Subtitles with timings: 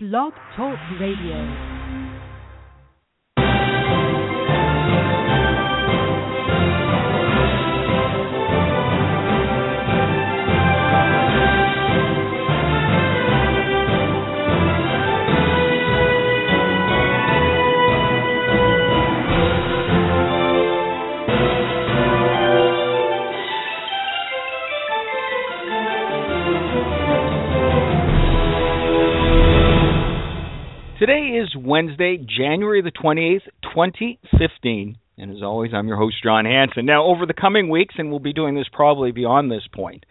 [0.00, 1.77] Blog Talk Radio.
[31.08, 34.98] Today is Wednesday, January the 28th, 2015.
[35.16, 36.84] And as always, I'm your host, John Hansen.
[36.84, 40.04] Now, over the coming weeks, and we'll be doing this probably beyond this point,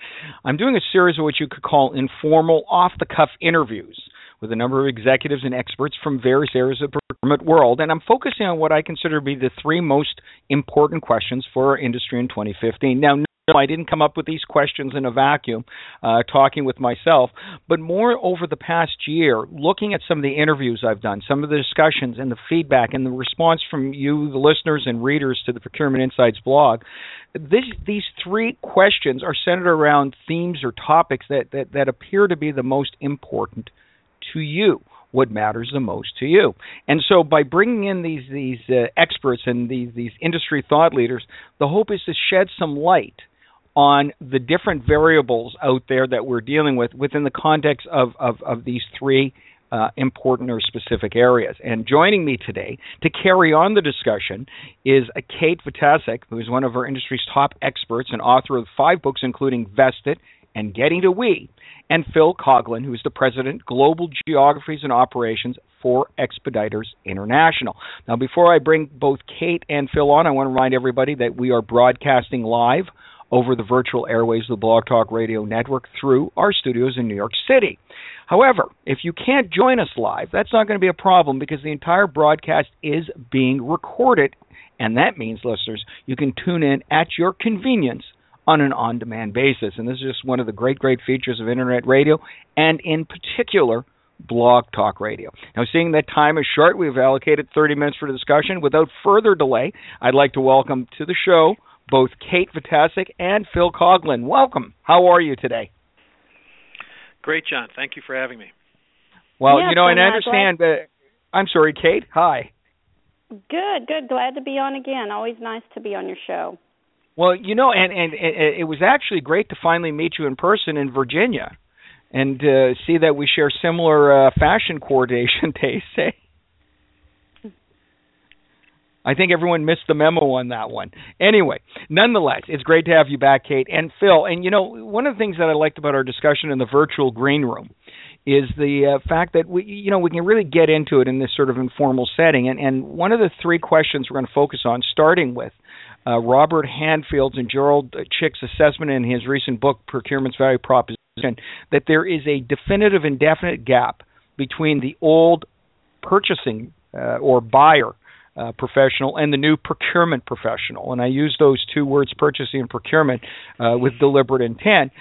[0.44, 4.02] I'm doing a series of what you could call informal, off the cuff interviews
[4.42, 7.80] with a number of executives and experts from various areas of the procurement world.
[7.80, 10.20] And I'm focusing on what I consider to be the three most
[10.50, 13.00] important questions for our industry in 2015.
[13.00, 13.18] Now,
[13.56, 15.64] I didn't come up with these questions in a vacuum,
[16.04, 17.30] uh, talking with myself,
[17.70, 21.46] but more over the past year, looking at some of the interviews I've done, some
[21.46, 25.42] of the discussions and the feedback and the response from you, the listeners and readers
[25.46, 26.82] to the Procurement Insights blog.
[27.34, 32.36] This, these three questions are centered around themes or topics that, that, that appear to
[32.36, 33.70] be the most important
[34.34, 36.54] to you what matters the most to you.
[36.86, 41.26] And so by bringing in these these uh, experts and these these industry thought leaders,
[41.60, 43.16] the hope is to shed some light
[43.78, 48.42] on the different variables out there that we're dealing with within the context of, of,
[48.42, 49.32] of these three
[49.72, 51.56] uh, important or specific areas.
[51.64, 54.48] And joining me today to carry on the discussion
[54.84, 55.04] is
[55.40, 59.22] Kate Vitasek, who is one of our industry's top experts and author of five books,
[59.22, 60.18] including Vested
[60.56, 61.48] and Getting to We,
[61.88, 67.76] and Phil Coughlin, who is the president, Global Geographies and Operations for Expeditors International.
[68.08, 71.36] Now, before I bring both Kate and Phil on, I want to remind everybody that
[71.36, 72.86] we are broadcasting live
[73.32, 77.16] over the virtual airways of the Blog Talk Radio Network through our studios in New
[77.16, 77.78] York City.
[78.26, 81.64] However, if you can't join us live, that's not going to be a problem because
[81.64, 84.36] the entire broadcast is being recorded,
[84.80, 88.04] and that means, listeners, you can tune in at your convenience
[88.46, 89.74] on an on demand basis.
[89.78, 92.20] And this is just one of the great, great features of Internet radio,
[92.56, 93.86] and in particular,
[94.20, 95.32] Blog Talk Radio.
[95.56, 98.62] Now, seeing that time is short, we've allocated 30 minutes for discussion.
[98.62, 101.56] Without further delay, I'd like to welcome to the show
[101.90, 104.28] both Kate Vitasek and Phil Coughlin.
[104.28, 104.74] Welcome.
[104.84, 105.72] How are you today?
[107.22, 107.68] Great, John.
[107.76, 108.48] Thank you for having me.
[109.40, 110.62] Well, you know, and I understand.
[110.62, 110.88] Uh,
[111.34, 112.06] I'm sorry, Kate.
[112.14, 112.52] Hi.
[113.30, 114.08] Good, good.
[114.08, 115.12] Glad to be on again.
[115.12, 116.58] Always nice to be on your show.
[117.16, 120.36] Well, you know, and and, and it was actually great to finally meet you in
[120.36, 121.58] person in Virginia,
[122.12, 126.16] and uh, see that we share similar uh, fashion coordination tastes.
[129.08, 130.92] I think everyone missed the memo on that one.
[131.20, 134.26] Anyway, nonetheless, it's great to have you back, Kate and Phil.
[134.26, 136.68] And you know, one of the things that I liked about our discussion in the
[136.70, 137.70] virtual green room
[138.26, 141.20] is the uh, fact that we, you know, we can really get into it in
[141.20, 142.50] this sort of informal setting.
[142.50, 145.54] And, and one of the three questions we're going to focus on, starting with
[146.06, 151.38] uh, Robert Handfield's and Gerard Chick's assessment in his recent book, Procurement's Value Proposition,
[151.72, 154.04] that there is a definitive and definite gap
[154.38, 155.46] between the old
[156.04, 157.94] purchasing uh, or buyer
[158.38, 160.94] uh, professional and the new procurement professional.
[160.94, 163.24] And I use those two words, purchasing and procurement,
[163.60, 164.92] uh, with deliberate intent.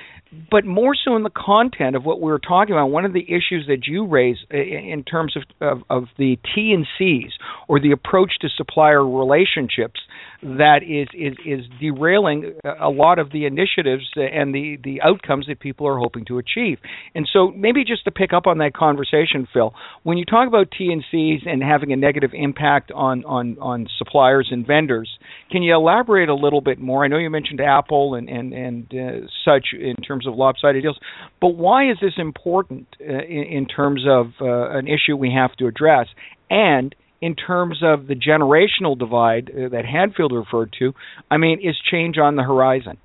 [0.50, 3.22] But more so in the content of what we were talking about, one of the
[3.22, 7.32] issues that you raise in terms of, of, of the T and C's
[7.68, 10.00] or the approach to supplier relationships
[10.42, 15.60] that is, is is derailing a lot of the initiatives and the the outcomes that
[15.60, 16.78] people are hoping to achieve.
[17.14, 20.68] And so maybe just to pick up on that conversation, Phil, when you talk about
[20.76, 25.10] T and C's and having a negative impact on on on suppliers and vendors,
[25.50, 27.04] can you elaborate a little bit more?
[27.04, 30.98] I know you mentioned Apple and and and uh, such in terms of lopsided deals,
[31.40, 35.52] but why is this important uh, in, in terms of uh, an issue we have
[35.56, 36.06] to address?
[36.48, 40.92] And in terms of the generational divide uh, that Handfield referred to,
[41.30, 42.98] I mean, is change on the horizon?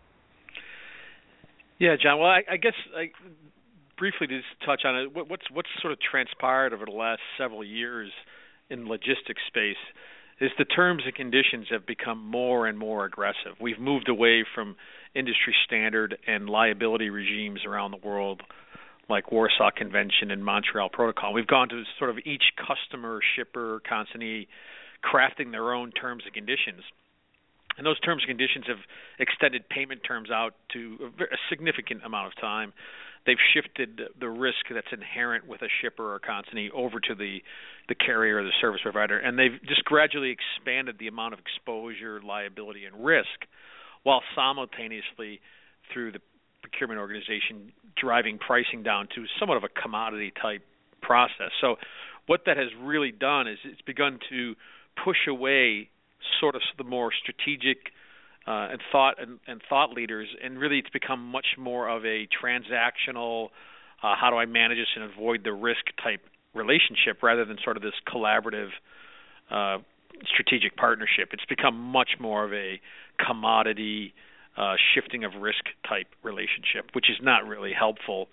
[1.80, 2.20] Yeah, John.
[2.20, 3.10] Well, I, I guess I,
[3.98, 7.22] briefly to just touch on it, what, what's what's sort of transpired over the last
[7.38, 8.12] several years
[8.70, 9.82] in logistics space
[10.42, 13.54] is the terms and conditions have become more and more aggressive.
[13.62, 14.76] We've moved away from
[15.14, 18.42] industry standard and liability regimes around the world
[19.08, 21.34] like Warsaw Convention and Montreal Protocol.
[21.34, 24.48] We've gone to sort of each customer, shipper, consignee
[25.04, 26.82] crafting their own terms and conditions.
[27.78, 28.78] And those terms and conditions have
[29.20, 32.74] extended payment terms out to a, significant amount of time.
[33.26, 37.42] They've shifted the risk that's inherent with a shipper or consignee over to the
[37.88, 42.22] the carrier or the service provider, and they've just gradually expanded the amount of exposure,
[42.22, 43.46] liability, and risk,
[44.04, 45.42] while simultaneously
[45.92, 46.22] through the
[46.62, 50.62] procurement organization driving pricing down to somewhat of a commodity type
[51.02, 51.52] process.
[51.60, 51.76] So
[52.28, 54.56] what that has really done is it's begun to
[55.04, 55.90] push away
[56.40, 57.92] sort of the more strategic
[58.48, 62.28] uh, and thought and, and, thought leaders, and really it's become much more of a
[62.44, 63.50] transactional.
[64.02, 66.22] Uh, how do I manage this and avoid the risk type
[66.54, 68.70] relationship rather than sort of this collaborative
[69.50, 69.78] uh,
[70.28, 71.30] strategic partnership.
[71.34, 72.80] It's become much more of a
[73.26, 74.14] commodity
[74.58, 78.28] uh, shifting of risk type relationship, which is not really helpful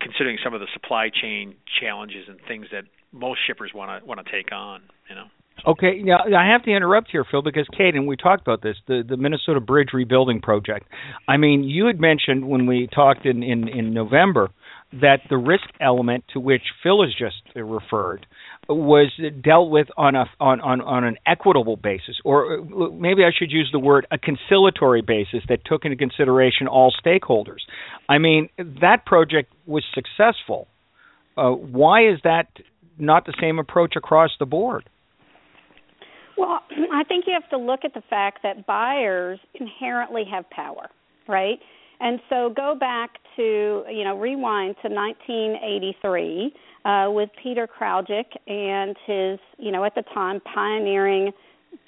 [0.00, 4.24] considering some of the supply chain challenges and things that most shippers want to want
[4.24, 4.82] to take on.
[5.08, 5.26] You know.
[5.66, 8.76] Okay, now I have to interrupt here, Phil, because Kate and we talked about this
[8.86, 10.86] the the Minnesota Bridge rebuilding project.
[11.26, 14.50] I mean, you had mentioned when we talked in in, in November
[15.00, 18.26] that the risk element to which Phil has just referred
[18.68, 19.10] was
[19.42, 22.62] dealt with on a on, on, on an equitable basis, or
[22.92, 27.60] maybe I should use the word a conciliatory basis that took into consideration all stakeholders.
[28.08, 30.68] I mean, that project was successful.
[31.38, 32.48] Uh, why is that
[32.98, 34.88] not the same approach across the board?
[36.36, 36.60] Well,
[36.92, 40.88] I think you have to look at the fact that buyers inherently have power,
[41.28, 41.58] right?
[42.00, 46.52] And so go back to, you know, rewind to 1983
[46.84, 51.32] uh, with Peter Kraljic and his, you know, at the time pioneering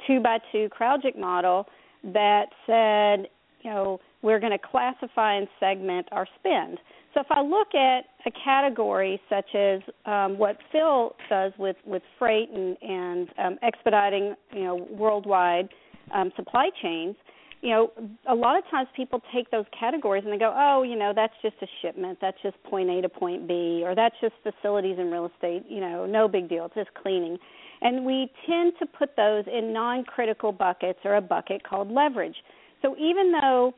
[0.06, 1.66] two by two Kraljic model
[2.04, 3.28] that said,
[3.66, 6.78] you know, we're going to classify and segment our spend.
[7.14, 12.02] So if I look at a category such as um, what Phil does with, with
[12.18, 15.68] freight and, and um, expediting, you know, worldwide
[16.14, 17.16] um, supply chains,
[17.62, 17.90] you know,
[18.28, 21.34] a lot of times people take those categories and they go, oh, you know, that's
[21.42, 25.10] just a shipment, that's just point A to point B, or that's just facilities and
[25.10, 27.36] real estate, you know, no big deal, it's just cleaning.
[27.82, 32.36] And we tend to put those in non critical buckets or a bucket called leverage.
[32.86, 33.74] So even though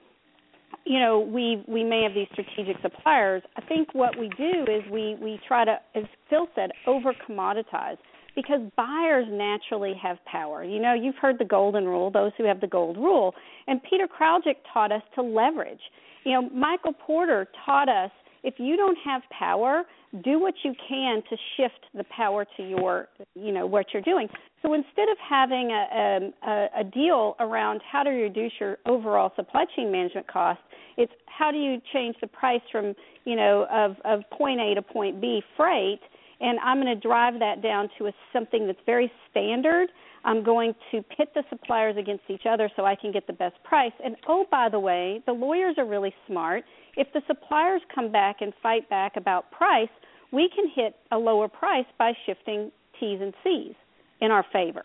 [0.84, 4.82] you know we we may have these strategic suppliers i think what we do is
[4.92, 7.96] we we try to as phil said over commoditize
[8.36, 10.62] because buyers naturally have power.
[10.62, 13.34] You know, you've heard the golden rule, those who have the gold rule.
[13.66, 15.80] And Peter Kraljic taught us to leverage.
[16.22, 18.12] You know, Michael Porter taught us
[18.44, 19.82] if you don't have power,
[20.22, 24.28] do what you can to shift the power to your, you know, what you're doing.
[24.62, 29.32] So instead of having a, um, a, a deal around how to reduce your overall
[29.36, 30.62] supply chain management costs,
[30.96, 32.94] it's how do you change the price from,
[33.24, 36.00] you know, of, of point A to point B freight–
[36.40, 39.88] and I'm going to drive that down to a, something that's very standard.
[40.24, 43.56] I'm going to pit the suppliers against each other so I can get the best
[43.64, 43.92] price.
[44.04, 46.64] And oh, by the way, the lawyers are really smart.
[46.96, 49.88] If the suppliers come back and fight back about price,
[50.32, 53.74] we can hit a lower price by shifting T's and C's
[54.20, 54.84] in our favor.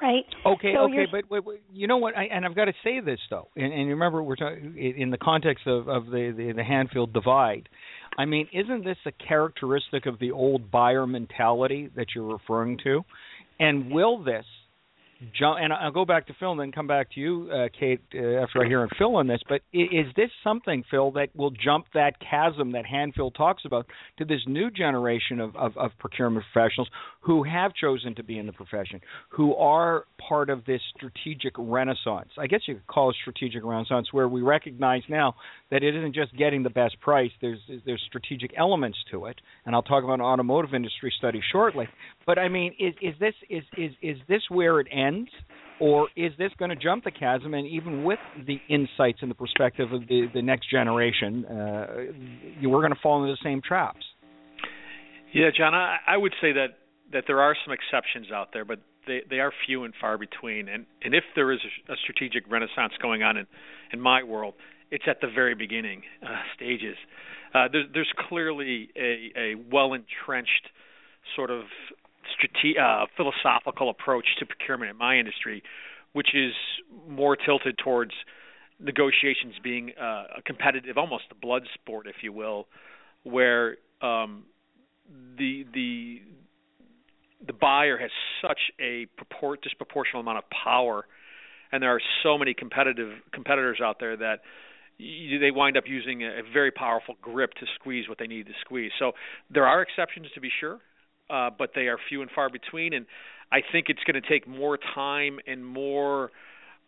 [0.00, 0.24] Right.
[0.46, 0.72] Okay.
[0.74, 1.04] So okay.
[1.10, 2.16] But, but, but, you know what?
[2.16, 3.48] I, and I've got to say this though.
[3.56, 7.68] And, and remember, we're talking in the context of, of the, the the Handfield divide.
[8.18, 13.02] I mean, isn't this a characteristic of the old buyer mentality that you're referring to?
[13.60, 14.46] And will this
[15.38, 15.58] jump?
[15.60, 18.42] And I'll go back to Phil and then come back to you, uh, Kate, uh,
[18.42, 19.40] after I hear Phil on this.
[19.48, 23.86] But is this something, Phil, that will jump that chasm that Handfield talks about
[24.18, 26.88] to this new generation of, of, of procurement professionals
[27.20, 32.30] who have chosen to be in the profession, who are part of this strategic renaissance?
[32.38, 35.34] I guess you could call it strategic renaissance, where we recognize now
[35.70, 37.30] that it isn't just getting the best price.
[37.40, 41.88] There's there's strategic elements to it, and I'll talk about an automotive industry study shortly.
[42.26, 45.30] But I mean, is is this is is is this where it ends,
[45.80, 47.54] or is this going to jump the chasm?
[47.54, 51.86] And even with the insights and the perspective of the the next generation, uh,
[52.62, 54.04] we're going to fall into the same traps.
[55.32, 56.78] Yeah, John, I, I would say that
[57.12, 60.68] that there are some exceptions out there, but they they are few and far between.
[60.68, 63.46] And and if there is a, a strategic renaissance going on in
[63.92, 64.54] in my world,
[64.90, 66.96] it's at the very beginning uh, stages.
[67.54, 70.68] Uh, there's there's clearly a a well entrenched
[71.36, 71.62] sort of
[72.42, 75.62] strate- uh, philosophical approach to procurement in my industry,
[76.12, 76.52] which is
[77.08, 78.12] more tilted towards
[78.78, 82.66] negotiations being uh, a competitive, almost a blood sport, if you will,
[83.22, 84.44] where um,
[85.38, 86.20] the the
[87.46, 91.06] the buyer has such a purport, disproportional amount of power,
[91.72, 94.40] and there are so many competitive competitors out there that
[94.98, 98.46] you, they wind up using a, a very powerful grip to squeeze what they need
[98.46, 98.92] to squeeze.
[98.98, 99.12] So
[99.50, 100.78] there are exceptions to be sure,
[101.30, 102.92] uh, but they are few and far between.
[102.94, 103.06] And
[103.50, 106.30] I think it's going to take more time and more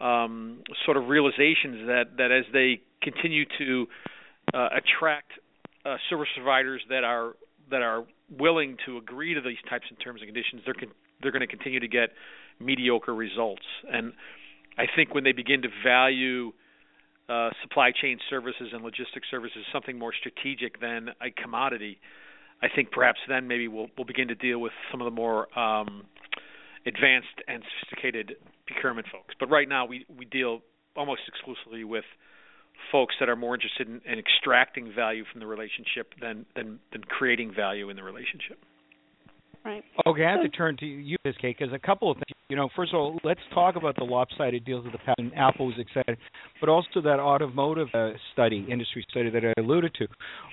[0.01, 3.87] um, sort of realizations that that as they continue to
[4.53, 5.33] uh, attract
[5.85, 7.35] uh, service providers that are
[7.71, 8.05] that are
[8.39, 11.47] willing to agree to these types of terms and conditions, they're con- they're going to
[11.47, 12.11] continue to get
[12.61, 13.63] mediocre results.
[13.91, 14.13] And
[14.77, 16.53] I think when they begin to value
[17.29, 21.99] uh, supply chain services and logistics services something more strategic than a commodity,
[22.63, 25.47] I think perhaps then maybe we'll we'll begin to deal with some of the more
[25.59, 26.05] um,
[26.87, 29.35] advanced and sophisticated procurement folks.
[29.39, 30.61] But right now we we deal
[30.97, 32.05] almost exclusively with
[32.93, 37.05] folks that are more interested in, in extracting value from the relationship than than than
[37.05, 38.59] creating value in the relationship.
[39.65, 39.83] Right.
[40.07, 42.37] Okay, I have to turn to you, this case, because a couple of things.
[42.51, 45.19] You know, first of all, let's talk about the lopsided deals of the past.
[45.19, 46.19] And Apple was excited,
[46.61, 50.07] but also that automotive uh, study, industry study that I alluded to,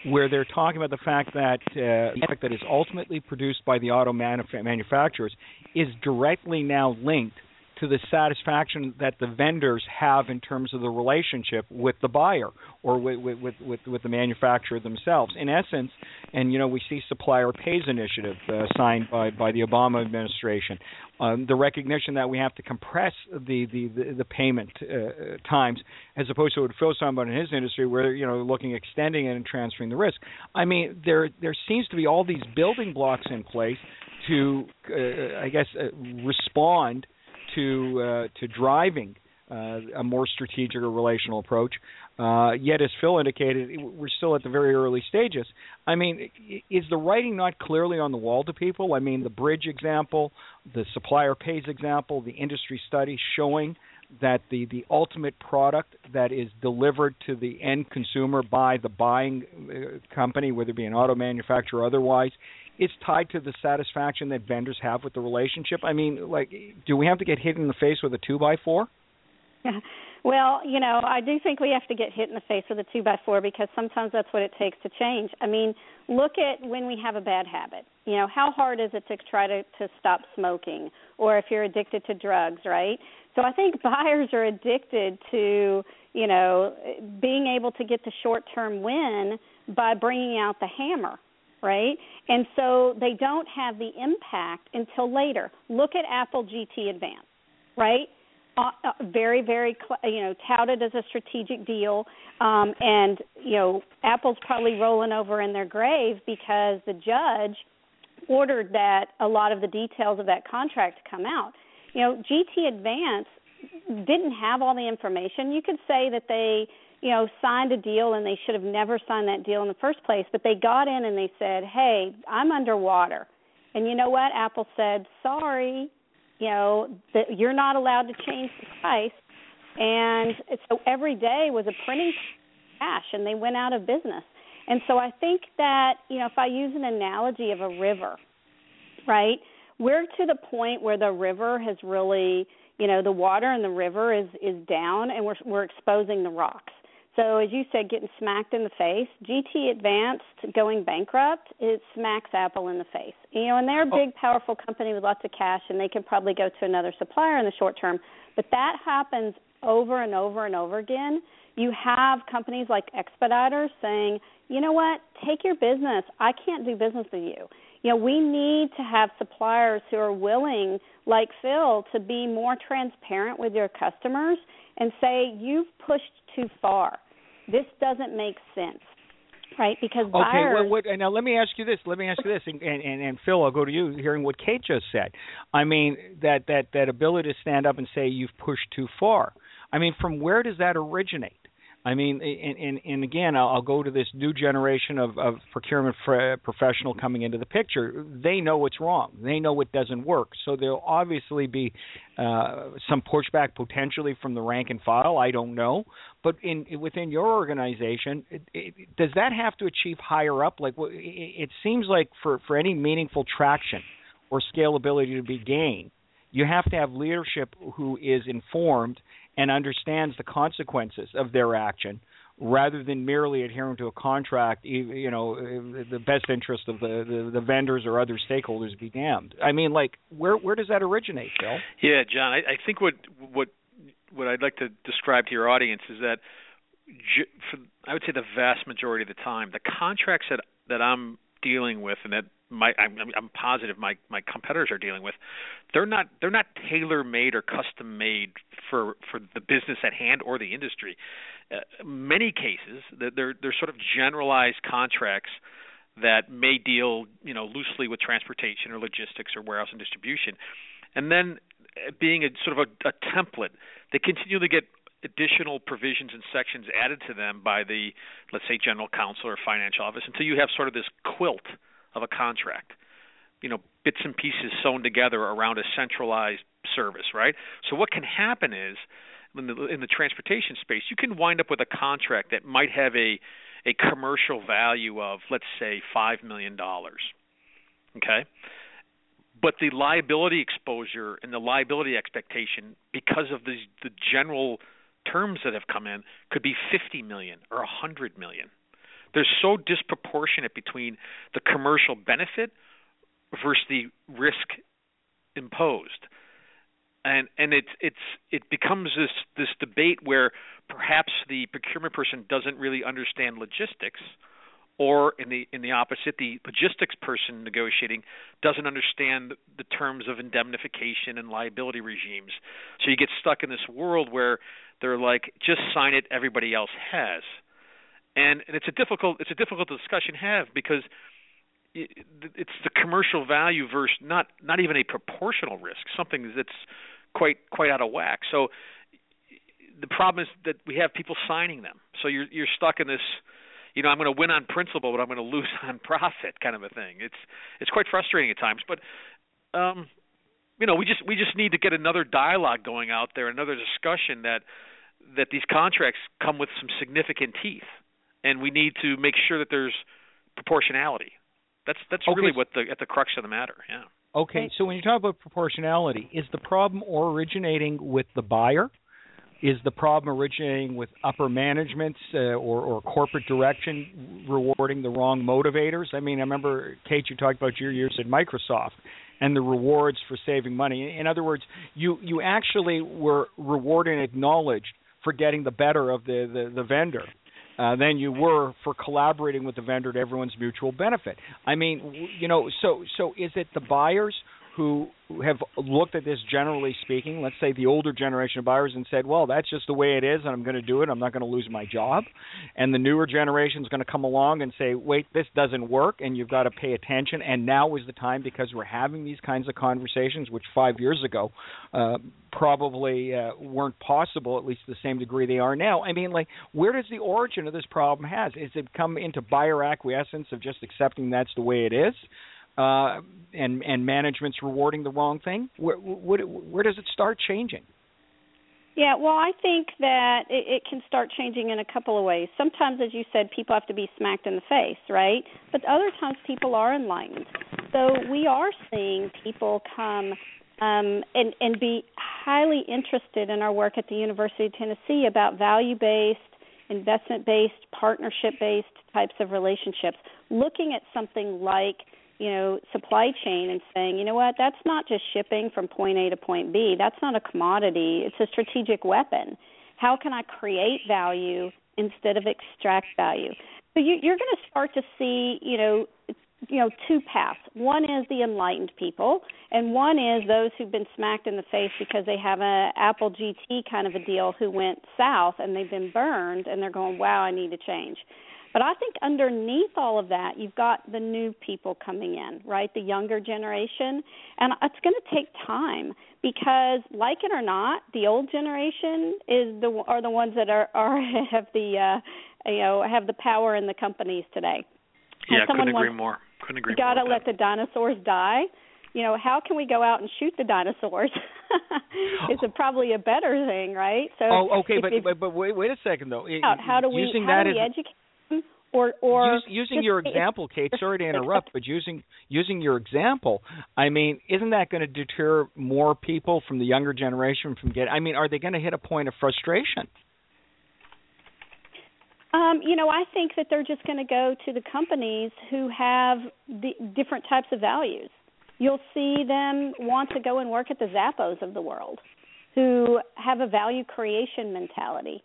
[0.10, 3.78] where they're talking about the fact that uh, the product that is ultimately produced by
[3.80, 5.36] the auto manuf- manufacturers
[5.76, 7.36] is directly now linked
[7.82, 12.50] to the satisfaction that the vendors have in terms of the relationship with the buyer
[12.84, 15.34] or with with with, with the manufacturer themselves.
[15.38, 15.92] In essence,
[16.32, 20.78] and you know we see supplier pays initiative uh, signed by by the Obama administration.
[21.20, 25.82] Um, the recognition that we have to compress the the the, the payment uh, times
[26.16, 29.36] as opposed to what Phil about in his industry, where you know looking extending it
[29.36, 30.22] and transferring the risk.
[30.54, 33.78] I mean, there there seems to be all these building blocks in place
[34.28, 37.08] to, uh, I guess, uh, respond
[37.56, 39.16] to uh, to driving
[39.52, 41.74] uh, a more strategic or relational approach.
[42.18, 45.46] Uh, yet, as Phil indicated, we're still at the very early stages.
[45.86, 46.30] I mean,
[46.70, 48.94] is the writing not clearly on the wall to people?
[48.94, 50.32] I mean, the bridge example,
[50.74, 53.76] the supplier pays example, the industry study showing
[54.22, 59.44] that the, the ultimate product that is delivered to the end consumer by the buying
[60.14, 62.32] company, whether it be an auto manufacturer or otherwise,
[62.82, 65.82] it's tied to the satisfaction that vendors have with the relationship.
[65.84, 66.52] I mean, like,
[66.88, 68.88] do we have to get hit in the face with a two by four?
[70.24, 72.78] Well, you know, I do think we have to get hit in the face with
[72.78, 75.32] a two by four because sometimes that's what it takes to change.
[75.42, 75.74] I mean,
[76.08, 77.86] look at when we have a bad habit.
[78.06, 81.64] You know, how hard is it to try to to stop smoking, or if you're
[81.64, 83.00] addicted to drugs, right?
[83.34, 85.84] So I think buyers are addicted to,
[86.14, 86.76] you know,
[87.20, 89.40] being able to get the short term win
[89.76, 91.18] by bringing out the hammer
[91.62, 91.98] right?
[92.28, 95.52] And so they don't have the impact until later.
[95.70, 97.26] Look at Apple GT Advance,
[97.78, 98.08] right?
[98.58, 102.06] Uh, uh, very, very, you know, touted as a strategic deal,
[102.42, 107.56] um, and you know, Apple's probably rolling over in their grave because the judge
[108.28, 111.54] ordered that a lot of the details of that contract come out.
[111.94, 113.28] You know, GT Advance
[113.88, 115.52] didn't have all the information.
[115.52, 116.68] You could say that they
[117.02, 119.76] you know, signed a deal and they should have never signed that deal in the
[119.82, 123.28] first place, but they got in and they said, "Hey, I'm underwater."
[123.74, 124.32] And you know what?
[124.34, 125.90] Apple said, "Sorry,
[126.40, 129.12] you know, that you're not allowed to change the price."
[129.78, 130.36] And
[130.70, 132.14] so every day was a printing
[132.78, 134.24] cash and they went out of business.
[134.68, 138.18] And so I think that, you know, if I use an analogy of a river,
[139.08, 139.40] right?
[139.80, 143.70] We're to the point where the river has really, you know, the water in the
[143.70, 146.74] river is is down and we're we're exposing the rocks
[147.16, 149.08] so as you said, getting smacked in the face.
[149.28, 153.14] GT Advanced going bankrupt, it smacks Apple in the face.
[153.32, 154.06] You know, and they're a oh.
[154.06, 157.38] big, powerful company with lots of cash, and they can probably go to another supplier
[157.38, 158.00] in the short term.
[158.36, 161.22] But that happens over and over and over again.
[161.56, 166.04] You have companies like Expeditors saying, you know what, take your business.
[166.20, 167.48] I can't do business with you.
[167.84, 172.56] You know, we need to have suppliers who are willing, like Phil, to be more
[172.68, 174.38] transparent with your customers
[174.78, 176.04] and say, you've pushed
[176.36, 176.98] too far.
[177.48, 178.80] This doesn't make sense.
[179.60, 180.12] Right, because okay.
[180.12, 180.56] buyers.
[180.56, 181.78] Well, what, now let me ask you this.
[181.86, 183.90] Let me ask you this, and, and, and Phil, I'll go to you.
[183.98, 185.12] Hearing what Kate just said,
[185.54, 189.34] I mean that that that ability to stand up and say you've pushed too far.
[189.74, 191.41] I mean, from where does that originate?
[191.84, 195.36] I mean, and, and, and again, I'll, I'll go to this new generation of, of
[195.52, 198.06] procurement fr- professional coming into the picture.
[198.24, 199.18] They know what's wrong.
[199.22, 200.30] They know what doesn't work.
[200.46, 201.74] So there'll obviously be
[202.20, 205.18] uh, some pushback potentially from the rank and file.
[205.18, 205.86] I don't know,
[206.24, 210.60] but in within your organization, it, it, does that have to achieve higher up?
[210.60, 210.92] Like, it,
[211.44, 213.82] it seems like for for any meaningful traction
[214.30, 215.90] or scalability to be gained,
[216.30, 219.00] you have to have leadership who is informed
[219.38, 222.02] and understands the consequences of their action
[222.40, 227.32] rather than merely adhering to a contract, you know, the best interest of the, the,
[227.34, 229.36] the vendors or other stakeholders be damned.
[229.44, 231.58] I mean, like, where where does that originate, Phil?
[231.82, 232.96] Yeah, John, I, I think what
[233.32, 233.50] what
[234.14, 236.18] what I'd like to describe to your audience is that,
[237.52, 241.20] for, I would say the vast majority of the time, the contracts that that I'm
[241.42, 245.16] dealing with and that my I'm, I'm positive my my competitors are dealing with
[245.74, 248.34] they're not they're not tailor made or custom made
[248.70, 250.98] for for the business at hand or the industry.
[251.52, 255.32] Uh, many cases they're they're sort of generalized contracts
[256.02, 260.36] that may deal you know loosely with transportation or logistics or warehouse and distribution.
[260.94, 261.40] And then
[261.78, 263.56] uh, being a sort of a, a template
[263.92, 264.64] they continually get
[265.04, 267.90] additional provisions and sections added to them by the
[268.32, 271.46] let's say general counsel or financial office until you have sort of this quilt
[271.94, 272.74] of a contract.
[273.42, 276.44] You know, bits and pieces sewn together around a centralized
[276.76, 277.36] service, right?
[277.70, 278.78] So what can happen is
[279.38, 282.70] in the, in the transportation space, you can wind up with a contract that might
[282.72, 283.20] have a
[283.64, 287.02] a commercial value of let's say 5 million dollars.
[287.98, 288.26] Okay?
[289.42, 294.60] But the liability exposure and the liability expectation because of the the general
[295.12, 298.50] terms that have come in could be 50 million or 100 million.
[299.14, 300.98] They're so disproportionate between
[301.34, 302.52] the commercial benefit
[303.44, 304.60] versus the risk
[305.36, 306.08] imposed.
[307.04, 307.96] And and it's it's
[308.30, 310.32] it becomes this this debate where
[310.70, 314.02] perhaps the procurement person doesn't really understand logistics
[314.78, 318.04] or in the in the opposite the logistics person negotiating
[318.42, 322.32] doesn't understand the terms of indemnification and liability regimes
[322.84, 324.40] so you get stuck in this world where
[324.82, 327.24] they're like just sign it everybody else has
[328.16, 330.84] and, and it's a difficult it's a difficult discussion to have because
[331.74, 336.50] it's the commercial value versus not not even a proportional risk something that's
[337.16, 338.20] quite quite out of whack.
[338.30, 338.48] So
[339.80, 341.80] the problem is that we have people signing them.
[342.02, 343.02] So you're you're stuck in this
[343.74, 346.40] you know I'm going to win on principle but I'm going to lose on profit
[346.42, 346.98] kind of a thing.
[347.00, 347.16] It's
[347.60, 348.62] it's quite frustrating at times.
[348.68, 348.80] But
[349.58, 349.88] um
[350.60, 353.56] you know we just we just need to get another dialogue going out there another
[353.56, 354.42] discussion that
[355.16, 357.64] that these contracts come with some significant teeth
[358.24, 359.74] and we need to make sure that there's
[360.36, 361.12] proportionality.
[361.68, 362.20] That's that's okay.
[362.20, 363.56] really what the at the crux of the matter.
[363.70, 363.84] Yeah.
[364.14, 368.70] Okay, so when you talk about proportionality, is the problem originating with the buyer?
[369.42, 375.24] Is the problem originating with upper management uh, or, or corporate direction rewarding the wrong
[375.24, 375.86] motivators?
[375.94, 378.72] I mean, I remember Kate, you talked about your years at Microsoft
[379.20, 380.98] and the rewards for saving money.
[381.00, 384.74] In other words, you you actually were rewarded and acknowledged
[385.04, 387.06] for getting the better of the, the, the vendor
[387.62, 391.18] uh, than you were for collaborating with the vendor to everyone's mutual benefit.
[391.46, 394.16] I mean, you know, so so is it the buyers
[394.56, 394.88] who
[395.24, 399.06] have looked at this generally speaking, let's say the older generation of buyers, and said,
[399.06, 400.90] well, that's just the way it is, and I'm going to do it.
[400.90, 402.04] I'm not going to lose my job.
[402.56, 406.00] And the newer generation is going to come along and say, wait, this doesn't work,
[406.00, 407.22] and you've got to pay attention.
[407.22, 411.02] And now is the time because we're having these kinds of conversations, which five years
[411.04, 411.32] ago
[411.74, 411.98] uh,
[412.32, 415.84] probably uh, weren't possible, at least to the same degree they are now.
[415.84, 418.32] I mean, like, where does the origin of this problem has?
[418.36, 421.94] Is it come into buyer acquiescence of just accepting that's the way it is?
[422.58, 423.02] Uh,
[423.34, 425.50] and and management's rewarding the wrong thing?
[425.58, 427.64] Where, where, where does it start changing?
[428.76, 432.30] Yeah, well, I think that it, it can start changing in a couple of ways.
[432.38, 435.24] Sometimes, as you said, people have to be smacked in the face, right?
[435.52, 437.26] But other times, people are enlightened.
[437.74, 440.14] So we are seeing people come
[440.62, 445.38] um, and and be highly interested in our work at the University of Tennessee about
[445.38, 446.20] value-based,
[446.70, 449.98] investment-based, partnership-based types of relationships.
[450.30, 451.78] Looking at something like
[452.22, 454.36] you know supply chain and saying you know what?
[454.38, 456.76] That's not just shipping from point A to point B.
[456.78, 458.04] That's not a commodity.
[458.06, 459.38] It's a strategic weapon.
[459.78, 463.32] How can I create value instead of extract value?
[463.74, 465.86] So you, you're going to start to see you know
[466.48, 467.40] you know two paths.
[467.54, 471.72] One is the enlightened people and one is those who've been smacked in the face
[471.78, 475.70] because they have a apple gt kind of a deal who went south and they've
[475.70, 477.98] been burned and they're going wow i need to change
[478.54, 482.74] but I think underneath all of that, you've got the new people coming in, right?
[482.74, 484.04] The younger generation.
[484.40, 489.62] And it's going to take time because, like it or not, the old generation is
[489.62, 492.00] the are the ones that are, are have the
[492.46, 494.66] uh, you know have the power in the companies today.
[495.30, 496.18] Yeah, couldn't agree wants, more.
[496.42, 497.10] Couldn't agree gotta more.
[497.10, 498.44] Gotta let the dinosaurs die.
[498.94, 501.12] You know, how can we go out and shoot the dinosaurs?
[502.30, 504.10] it's a, probably a better thing, right?
[504.20, 506.28] So, oh, okay, if, but, if, but but wait, wait a second though.
[506.42, 507.96] How, how do we using how that do we as, educate
[508.74, 510.72] or or Use, using your example, Kate.
[510.80, 513.44] Sorry to interrupt, but using using your example,
[513.78, 517.90] I mean, isn't that going to deter more people from the younger generation from getting?
[517.90, 519.88] I mean, are they going to hit a point of frustration?
[522.34, 525.70] Um, you know, I think that they're just going to go to the companies who
[525.78, 528.10] have the different types of values.
[528.58, 532.00] You'll see them want to go and work at the Zappos of the world,
[532.56, 535.22] who have a value creation mentality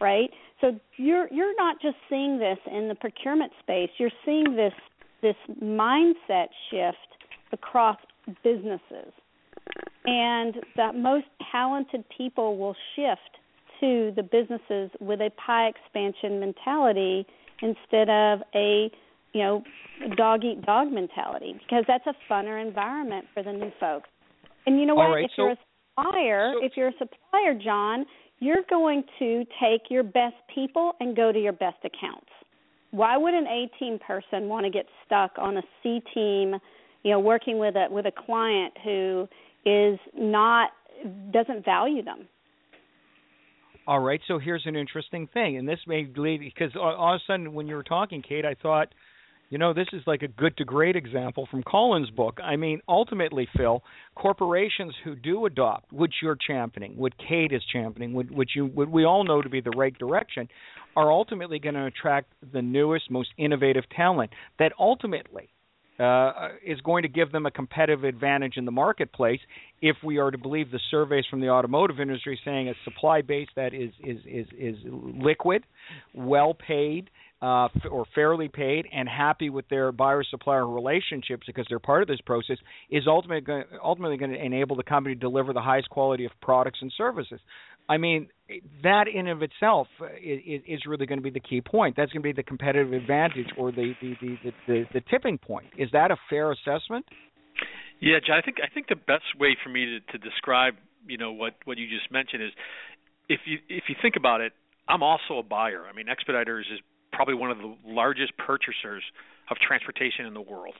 [0.00, 0.30] right?
[0.60, 3.90] So you're you're not just seeing this in the procurement space.
[3.98, 4.72] You're seeing this
[5.22, 6.96] this mindset shift
[7.52, 7.96] across
[8.42, 9.12] businesses.
[10.04, 13.38] And that most talented people will shift
[13.80, 17.26] to the businesses with a pie expansion mentality
[17.62, 18.90] instead of a
[19.32, 19.62] you know
[20.16, 24.08] dog eat dog mentality because that's a funner environment for the new folks.
[24.66, 25.08] And you know what?
[25.08, 25.58] Right, if so, you're a
[25.96, 28.04] supplier, so, if you're a supplier, John,
[28.40, 32.26] you're going to take your best people and go to your best accounts.
[32.90, 36.56] why would an A team person want to get stuck on a C team,
[37.04, 39.28] you know, working with a with a client who
[39.64, 40.70] is not
[41.30, 42.26] doesn't value them?
[43.86, 47.24] All right, so here's an interesting thing, and this may lead because all of a
[47.26, 48.88] sudden when you were talking, Kate, I thought,
[49.50, 52.38] you know, this is like a good to great example from Collins' book.
[52.42, 53.82] I mean, ultimately, Phil,
[54.14, 59.04] corporations who do adopt, which you're championing, what Kate is championing, which you, what we
[59.04, 60.48] all know to be the right direction,
[60.96, 65.50] are ultimately going to attract the newest, most innovative talent that ultimately
[65.98, 69.40] uh, is going to give them a competitive advantage in the marketplace
[69.82, 73.48] if we are to believe the surveys from the automotive industry saying a supply base
[73.54, 75.64] that is is is, is liquid,
[76.14, 77.10] well paid,
[77.42, 82.08] uh, or fairly paid and happy with their buyer supplier relationships because they're part of
[82.08, 82.58] this process
[82.90, 86.32] is ultimately going, ultimately going to enable the company to deliver the highest quality of
[86.42, 87.40] products and services.
[87.88, 88.28] I mean,
[88.82, 89.88] that in of itself
[90.22, 91.96] is, is really going to be the key point.
[91.96, 95.38] That's going to be the competitive advantage or the the, the, the, the, the tipping
[95.38, 95.66] point.
[95.76, 97.06] Is that a fair assessment?
[98.00, 98.38] Yeah, John.
[98.38, 100.74] I think I think the best way for me to, to describe
[101.06, 102.50] you know what what you just mentioned is
[103.28, 104.52] if you if you think about it,
[104.88, 105.84] I'm also a buyer.
[105.88, 106.80] I mean, Expeditors is
[107.20, 109.02] probably one of the largest purchasers
[109.50, 110.72] of transportation in the world,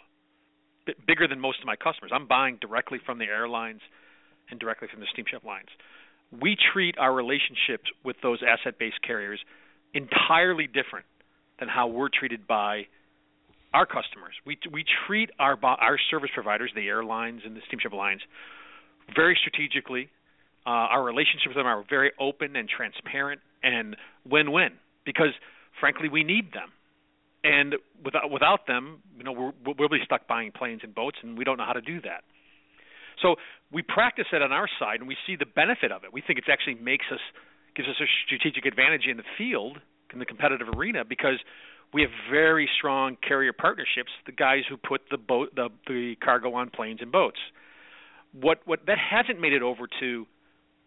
[0.87, 2.13] B- bigger than most of my customers.
[2.15, 3.83] I'm buying directly from the airlines
[4.51, 5.69] and directly from the steamship lines.
[6.33, 9.39] We treat our relationships with those asset-based carriers
[9.93, 11.05] entirely different
[11.59, 12.87] than how we're treated by
[13.75, 14.33] our customers.
[14.47, 18.23] We we treat our our service providers, the airlines and the steamship lines,
[19.15, 20.09] very strategically.
[20.65, 24.71] Uh, our relationships with them are very open and transparent and win-win
[25.05, 25.35] because
[25.81, 26.69] frankly, we need them.
[27.43, 31.39] And without without them, you know, we're, we'll be stuck buying planes and boats, and
[31.39, 32.23] we don't know how to do that.
[33.23, 33.37] So
[33.73, 36.13] we practice it on our side, and we see the benefit of it.
[36.13, 37.21] We think it actually makes us
[37.75, 39.79] gives us a strategic advantage in the field
[40.13, 41.39] in the competitive arena because
[41.95, 44.11] we have very strong carrier partnerships.
[44.27, 47.39] The guys who put the boat the, the cargo on planes and boats.
[48.33, 50.27] What what that hasn't made it over to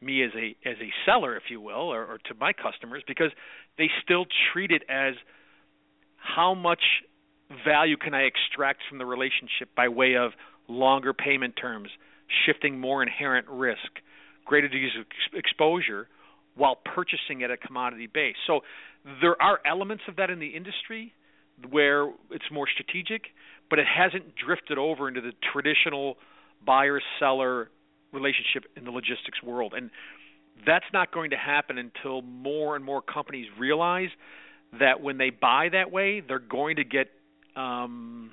[0.03, 3.31] me as a as a seller, if you will, or, or to my customers, because
[3.77, 5.15] they still treat it as
[6.17, 6.81] how much
[7.65, 10.31] value can I extract from the relationship by way of
[10.67, 11.89] longer payment terms,
[12.45, 14.01] shifting more inherent risk,
[14.45, 15.05] greater degrees of
[15.37, 16.07] exposure,
[16.55, 18.35] while purchasing at a commodity base.
[18.47, 18.61] So
[19.21, 21.13] there are elements of that in the industry
[21.69, 23.23] where it's more strategic,
[23.69, 26.17] but it hasn't drifted over into the traditional
[26.65, 27.69] buyer seller
[28.13, 29.73] relationship in the logistics world.
[29.75, 29.89] And
[30.65, 34.09] that's not going to happen until more and more companies realize
[34.79, 37.07] that when they buy that way, they're going to get
[37.55, 38.31] um,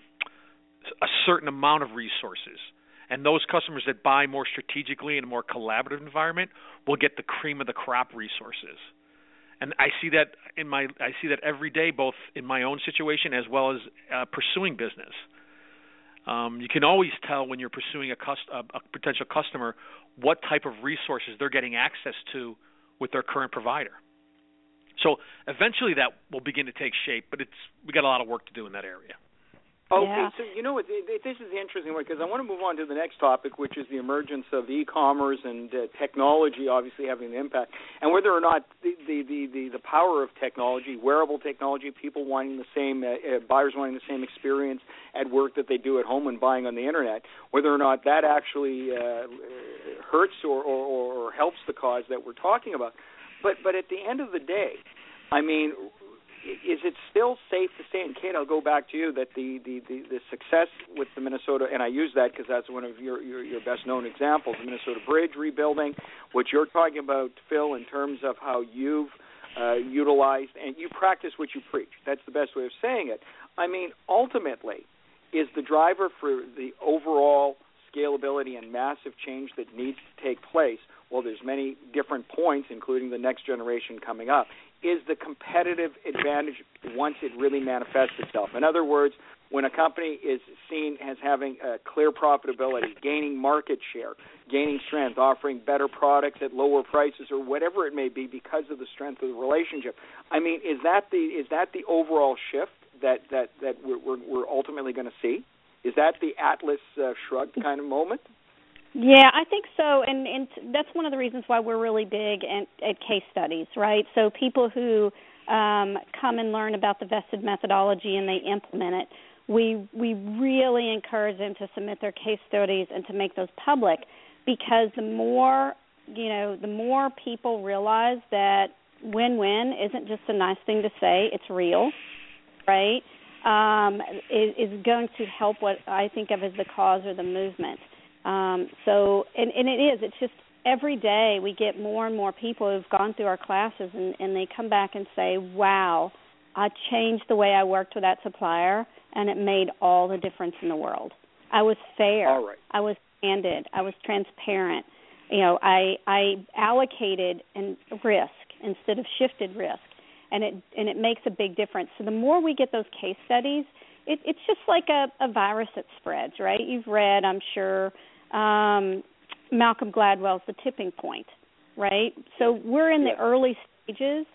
[1.03, 2.59] a certain amount of resources.
[3.11, 6.51] And those customers that buy more strategically in a more collaborative environment
[6.87, 8.79] will get the cream of the crop resources.
[9.61, 12.81] And I see that in my I see that every day, both in my own
[12.87, 13.79] situation as well as
[14.15, 15.13] uh, pursuing business.
[16.27, 19.75] Um, you can always tell when you're pursuing a, cust- a, a potential customer
[20.21, 22.57] what type of resources they're getting access to
[23.01, 23.93] with their current provider.
[25.03, 25.17] So
[25.49, 27.51] eventually that will begin to take shape, but it's
[27.87, 29.15] we got a lot of work to do in that area.
[29.93, 30.31] Okay, yeah.
[30.39, 30.87] so you know what?
[30.87, 33.59] This is the interesting one because I want to move on to the next topic,
[33.59, 38.31] which is the emergence of e-commerce and uh, technology, obviously having an impact, and whether
[38.31, 42.71] or not the the the the, the power of technology, wearable technology, people wanting the
[42.73, 44.81] same, uh, uh, buyers wanting the same experience
[45.19, 48.05] at work that they do at home when buying on the internet, whether or not
[48.05, 49.27] that actually uh,
[50.09, 52.95] hurts or, or or helps the cause that we're talking about.
[53.43, 54.75] But but at the end of the day,
[55.33, 55.73] I mean,
[56.45, 59.61] is it still safe to say, and Kate, I'll go back to you, that the
[59.65, 62.99] the the, the success with the Minnesota, and I use that because that's one of
[62.99, 65.95] your, your your best known examples, the Minnesota Bridge rebuilding,
[66.33, 69.11] what you're talking about, Phil, in terms of how you've
[69.61, 71.91] uh, utilized and you practice what you preach.
[72.07, 73.21] That's the best way of saying it.
[73.59, 74.87] I mean, ultimately,
[75.33, 77.57] is the driver for the overall
[77.95, 80.79] scalability and massive change that needs to take place.
[81.11, 84.47] Well, there's many different points, including the next generation coming up
[84.83, 86.63] is the competitive advantage
[86.95, 88.51] once it really manifests itself.
[88.57, 89.15] In other words,
[89.51, 90.41] when a company is
[90.71, 94.13] seen as having a clear profitability, gaining market share,
[94.51, 98.79] gaining strength, offering better products at lower prices, or whatever it may be, because of
[98.79, 99.97] the strength of the relationship.
[100.31, 104.19] I mean, is that the is that the overall shift that that that we're we're,
[104.27, 105.45] we're ultimately going to see?
[105.83, 108.21] Is that the Atlas uh, shrugged kind of moment?
[108.93, 112.41] Yeah, I think so, and and that's one of the reasons why we're really big
[112.45, 114.05] at, at case studies, right?
[114.17, 115.13] So people who
[115.53, 119.09] um, come and learn about the vested methodology and they implement it,
[119.49, 124.01] we we really encourage them to submit their case studies and to make those public,
[124.45, 125.75] because the more
[126.09, 128.69] you know, the more people realize that
[129.05, 131.93] win-win isn't just a nice thing to say; it's real
[132.69, 133.03] right,
[133.45, 134.01] um,
[134.31, 137.79] is, is going to help what I think of as the cause or the movement.
[138.25, 140.01] Um, so, and, and it is.
[140.03, 140.33] It's just
[140.67, 144.37] every day we get more and more people who've gone through our classes and, and
[144.37, 146.13] they come back and say, "Wow,
[146.57, 150.55] I changed the way I worked with that supplier, and it made all the difference
[150.63, 151.13] in the world.
[151.53, 152.29] I was fair.
[152.29, 152.59] All right.
[152.71, 153.67] I was candid.
[153.73, 154.87] I was transparent.
[155.31, 158.31] You know, I I allocated and risk
[158.63, 159.81] instead of shifted risk,
[160.33, 161.91] and it and it makes a big difference.
[161.99, 163.65] So the more we get those case studies,
[164.07, 166.61] it, it's just like a, a virus that spreads, right?
[166.61, 167.93] You've read, I'm sure,
[168.33, 169.03] um,
[169.53, 171.27] Malcolm Gladwell's The Tipping Point,
[171.77, 172.13] right?
[172.39, 174.27] So we're in the early stages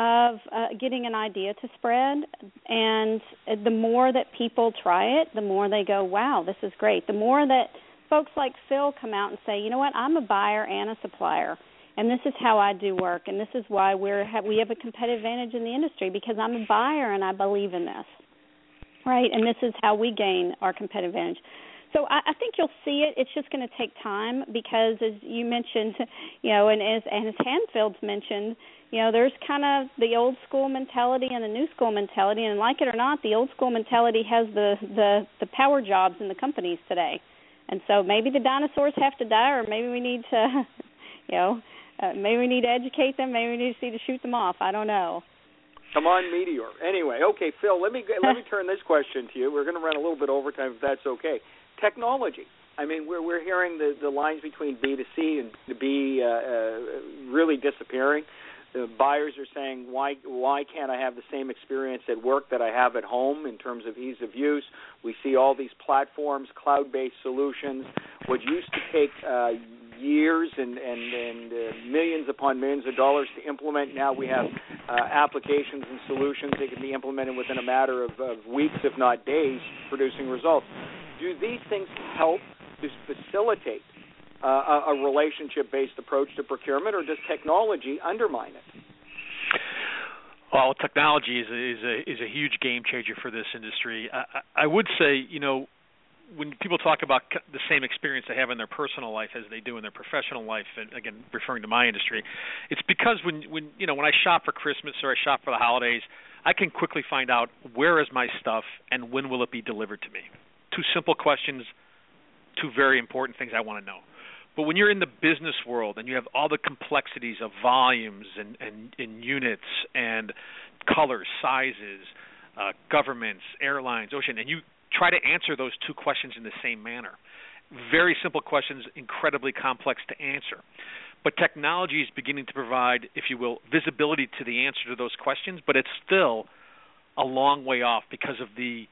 [0.00, 2.18] of uh, getting an idea to spread,
[2.68, 3.20] and
[3.62, 7.12] the more that people try it, the more they go, "Wow, this is great." The
[7.12, 7.66] more that
[8.10, 9.94] folks like Phil come out and say, "You know what?
[9.94, 11.56] I'm a buyer and a supplier."
[11.96, 14.74] and this is how I do work, and this is why we're we have a
[14.74, 18.06] competitive advantage in the industry because I'm a buyer and I believe in this,
[19.06, 19.30] right?
[19.32, 21.38] And this is how we gain our competitive advantage.
[21.94, 23.14] So I, I think you'll see it.
[23.16, 25.94] It's just going to take time because, as you mentioned,
[26.42, 28.56] you know, and as and as Handfield's mentioned,
[28.90, 32.58] you know, there's kind of the old school mentality and the new school mentality, and
[32.58, 36.28] like it or not, the old school mentality has the the the power jobs in
[36.28, 37.20] the companies today.
[37.68, 40.66] And so maybe the dinosaurs have to die, or maybe we need to,
[41.28, 41.62] you know,
[42.02, 43.32] uh, maybe we need to educate them.
[43.32, 44.56] Maybe we need to see to shoot them off.
[44.60, 45.22] I don't know.
[45.94, 46.70] Come on, Meteor.
[46.86, 47.80] Anyway, okay, Phil.
[47.80, 49.52] Let me let me turn this question to you.
[49.52, 51.38] We're going to run a little bit overtime, if that's okay.
[51.80, 52.50] Technology.
[52.76, 56.26] I mean, we're we're hearing the the lines between B to C and B uh,
[56.26, 58.24] uh, really disappearing.
[58.74, 62.60] The buyers are saying, why why can't I have the same experience at work that
[62.60, 64.64] I have at home in terms of ease of use?
[65.04, 67.86] We see all these platforms, cloud-based solutions.
[68.26, 69.50] What used to take uh,
[70.00, 71.56] years and and, and uh,
[71.90, 73.94] millions upon millions of dollars to implement.
[73.94, 74.46] Now we have
[74.88, 78.96] uh, applications and solutions that can be implemented within a matter of, of weeks, if
[78.98, 80.66] not days, producing results.
[81.20, 82.40] Do these things help
[82.82, 83.82] to facilitate
[84.42, 88.82] uh, a, relationship-based approach to procurement, or does technology undermine it?
[90.52, 94.08] Well, technology is a, is a is a huge game changer for this industry.
[94.12, 95.66] I, I would say, you know,
[96.36, 99.60] when people talk about the same experience they have in their personal life as they
[99.60, 102.22] do in their professional life, and again referring to my industry,
[102.70, 105.50] it's because when when you know when I shop for Christmas or I shop for
[105.50, 106.02] the holidays,
[106.44, 110.02] I can quickly find out where is my stuff and when will it be delivered
[110.02, 110.20] to me.
[110.74, 111.64] Two simple questions,
[112.60, 113.98] two very important things I want to know.
[114.56, 118.26] But when you're in the business world and you have all the complexities of volumes
[118.38, 119.62] and and, and units
[119.94, 120.32] and
[120.92, 122.06] colors, sizes,
[122.56, 124.58] uh, governments, airlines, ocean, and you
[124.96, 127.12] try to answer those two questions in the same manner.
[127.90, 130.62] Very simple questions, incredibly complex to answer.
[131.24, 135.12] But technology is beginning to provide, if you will, visibility to the answer to those
[135.18, 136.46] questions, but it's still
[137.16, 138.84] a long way off because of the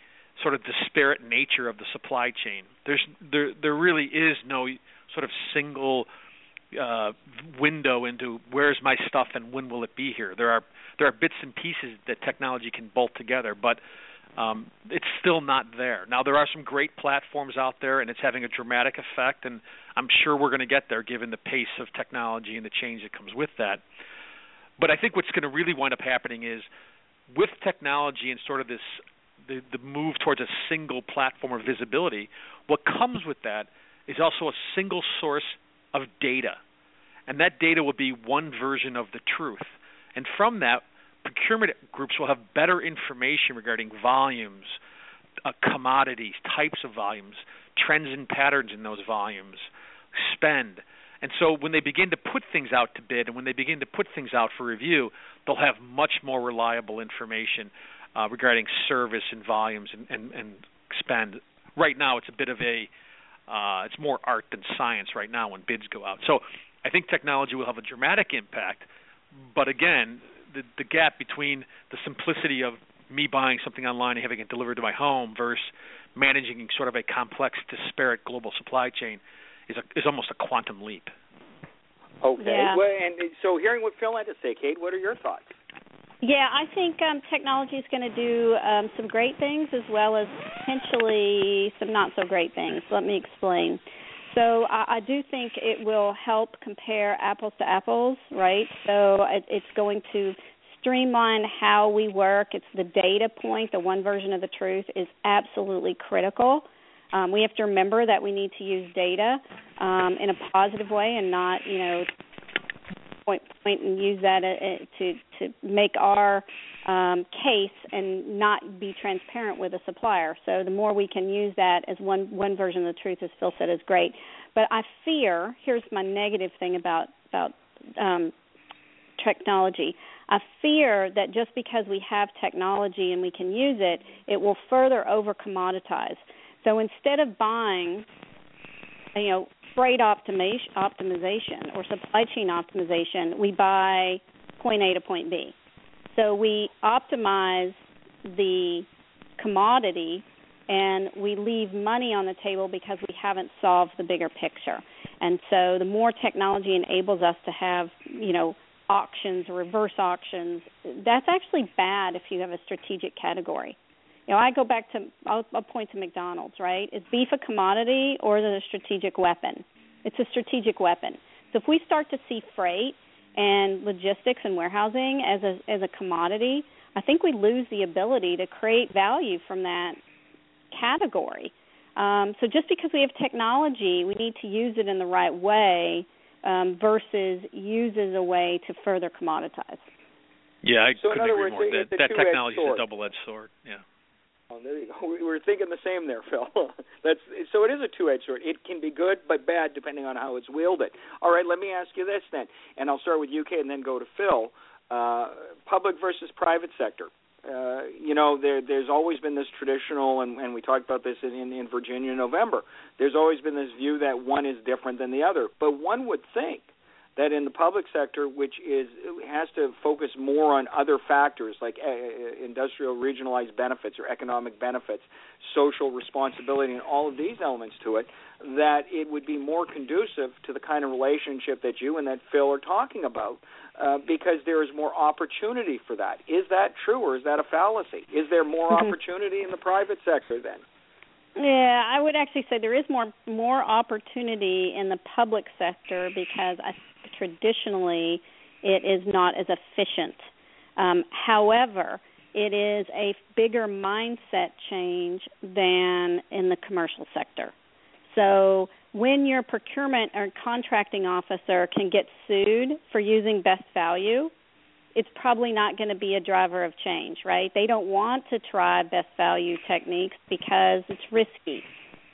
[0.42, 2.64] sort of disparate nature of the supply chain.
[2.86, 4.66] There's there there really is no
[5.12, 6.06] sort of single
[6.80, 7.12] uh,
[7.60, 10.34] window into where's my stuff and when will it be here.
[10.36, 10.62] There are
[10.98, 13.78] there are bits and pieces that technology can bolt together, but
[14.36, 16.06] um, it's still not there.
[16.08, 19.60] Now there are some great platforms out there, and it's having a dramatic effect, and
[19.96, 23.02] I'm sure we're going to get there given the pace of technology and the change
[23.02, 23.80] that comes with that.
[24.80, 26.62] But I think what's going to really wind up happening is
[27.36, 28.80] with technology and sort of this
[29.48, 32.28] the, the move towards a single platform of visibility,
[32.68, 33.66] what comes with that
[34.06, 35.44] is also a single source
[35.94, 36.54] of data.
[37.26, 39.66] And that data will be one version of the truth.
[40.14, 40.82] And from that,
[41.24, 44.64] procurement groups will have better information regarding volumes,
[45.44, 47.34] uh, commodities, types of volumes,
[47.76, 49.56] trends and patterns in those volumes,
[50.34, 50.80] spend.
[51.22, 53.80] And so when they begin to put things out to bid and when they begin
[53.80, 55.10] to put things out for review,
[55.46, 57.70] they'll have much more reliable information
[58.16, 60.54] uh, regarding service and volumes and, and, and
[60.98, 61.36] spend.
[61.76, 62.88] Right now, it's a bit of a
[63.48, 66.18] uh, it's more art than science right now when bids go out.
[66.26, 66.40] So
[66.84, 68.82] I think technology will have a dramatic impact,
[69.54, 70.20] but again,
[70.54, 72.74] the the gap between the simplicity of
[73.10, 75.62] me buying something online and having it delivered to my home versus
[76.14, 79.20] managing sort of a complex, disparate global supply chain
[79.68, 81.08] is a, is almost a quantum leap.
[82.24, 82.42] Okay.
[82.46, 82.76] Yeah.
[82.76, 85.44] Well, and so hearing what Phil had to say, Kate, what are your thoughts?
[86.20, 90.16] Yeah, I think um, technology is going to do um, some great things as well
[90.16, 90.28] as
[90.60, 92.80] potentially some not so great things.
[92.92, 93.80] Let me explain.
[94.34, 98.66] So I, I do think it will help compare apples to apples, right?
[98.86, 100.32] So it, it's going to
[100.80, 102.48] streamline how we work.
[102.52, 106.62] It's the data point, the one version of the truth is absolutely critical.
[107.12, 109.36] Um, we have to remember that we need to use data
[109.80, 112.04] um, in a positive way and not, you know,
[113.24, 116.42] point point and use that uh, uh, to to make our
[116.86, 120.36] um, case and not be transparent with a supplier.
[120.44, 123.30] So the more we can use that as one one version of the truth, as
[123.38, 124.12] Phil said, is great.
[124.54, 127.52] But I fear here's my negative thing about about
[128.00, 128.32] um,
[129.24, 129.94] technology.
[130.28, 134.56] I fear that just because we have technology and we can use it, it will
[134.70, 136.16] further over commoditize.
[136.64, 138.04] So instead of buying,
[139.14, 144.20] you know, freight optimization, optimization or supply chain optimization, we buy
[144.60, 145.52] point A to point B.
[146.16, 147.74] So we optimize
[148.24, 148.82] the
[149.40, 150.24] commodity
[150.68, 154.78] and we leave money on the table because we haven't solved the bigger picture.
[155.20, 158.54] And so the more technology enables us to have, you know,
[158.88, 160.60] auctions reverse auctions,
[161.04, 163.76] that's actually bad if you have a strategic category.
[164.26, 166.88] You know, I go back to I'll, I'll point to McDonald's, right?
[166.92, 169.64] Is beef a commodity or is it a strategic weapon?
[170.04, 171.14] It's a strategic weapon.
[171.52, 172.94] So if we start to see freight
[173.36, 176.64] and logistics and warehousing as a as a commodity,
[176.96, 179.94] I think we lose the ability to create value from that
[180.78, 181.52] category.
[181.96, 185.34] Um, so just because we have technology, we need to use it in the right
[185.34, 186.06] way
[186.44, 189.78] um, versus use as a way to further commoditize.
[190.62, 191.64] Yeah, I so couldn't agree words, more.
[191.64, 193.50] it's That, that technology is a double-edged sword.
[193.66, 193.82] Yeah.
[194.52, 195.06] Oh, there you go.
[195.08, 196.46] We were thinking the same there, Phil.
[197.04, 197.20] That's
[197.52, 197.64] so.
[197.64, 198.42] It is a two-edged sword.
[198.44, 200.90] It can be good but bad depending on how it's wielded.
[201.20, 203.82] All right, let me ask you this then, and I'll start with UK and then
[203.82, 204.52] go to Phil.
[204.90, 205.28] Uh,
[205.64, 207.06] public versus private sector.
[207.48, 211.16] Uh, you know, there, there's always been this traditional, and, and we talked about this
[211.22, 212.60] in, in, in Virginia in November.
[212.98, 215.48] There's always been this view that one is different than the other.
[215.58, 216.60] But one would think
[217.16, 218.86] that in the public sector, which is
[219.28, 225.02] has to focus more on other factors like uh, industrial regionalized benefits or economic benefits,
[225.54, 228.06] social responsibility, and all of these elements to it,
[228.56, 232.18] that it would be more conducive to the kind of relationship that you and that
[232.30, 233.38] Phil are talking about,
[233.80, 236.16] uh, because there is more opportunity for that.
[236.26, 238.06] Is that true, or is that a fallacy?
[238.12, 238.88] Is there more Mhm.
[238.88, 240.58] opportunity in the private sector then?
[241.34, 246.58] Yeah, I would actually say there is more more opportunity in the public sector because
[246.60, 246.74] I
[247.16, 248.20] traditionally
[248.62, 250.14] it is not as efficient.
[250.76, 252.00] Um, however,
[252.34, 257.52] it is a bigger mindset change than in the commercial sector.
[258.14, 264.30] So when your procurement or contracting officer can get sued for using best value,
[264.94, 267.50] it's probably not going to be a driver of change, right?
[267.54, 271.62] They don't want to try best value techniques because it's risky.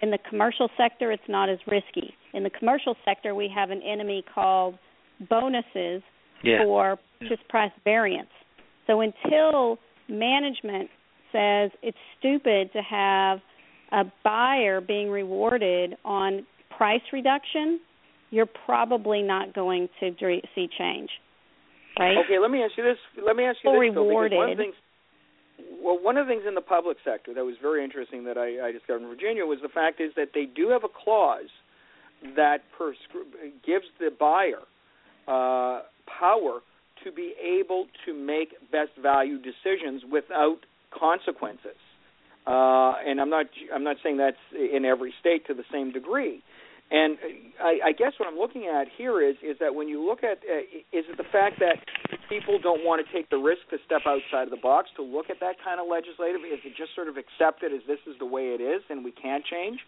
[0.00, 2.14] In the commercial sector, it's not as risky.
[2.32, 4.78] In the commercial sector, we have an enemy called
[5.20, 6.02] bonuses
[6.42, 6.62] Yeah.
[6.64, 8.30] for purchase price variance.
[8.86, 9.78] So until
[10.08, 10.90] management
[11.32, 13.40] says it's stupid to have
[13.92, 17.80] a buyer being rewarded on price reduction,
[18.30, 20.14] you're probably not going to
[20.54, 21.10] see change.
[21.98, 22.16] Right?
[22.18, 22.98] Okay, let me ask you this.
[23.24, 24.74] Let me ask you Well this, Phil, because one of the things,
[25.82, 28.68] well, one of the things in the public sector that was very interesting that I,
[28.68, 31.50] I discovered in Virginia was the fact is that they do have a clause
[32.36, 34.62] that prescri- gives the buyer
[35.28, 35.82] uh,
[36.18, 36.60] power
[37.04, 40.58] to be able to make best value decisions without
[40.98, 41.78] consequences.
[42.46, 46.42] Uh, and I'm not I'm not saying that's in every state to the same degree.
[46.90, 47.18] And
[47.60, 50.40] I, I guess what I'm looking at here is is that when you look at
[50.48, 51.76] uh, is it the fact that
[52.30, 55.28] people don't want to take the risk to step outside of the box to look
[55.28, 56.40] at that kind of legislative?
[56.40, 59.12] Is it just sort of accepted as this is the way it is and we
[59.12, 59.84] can't change?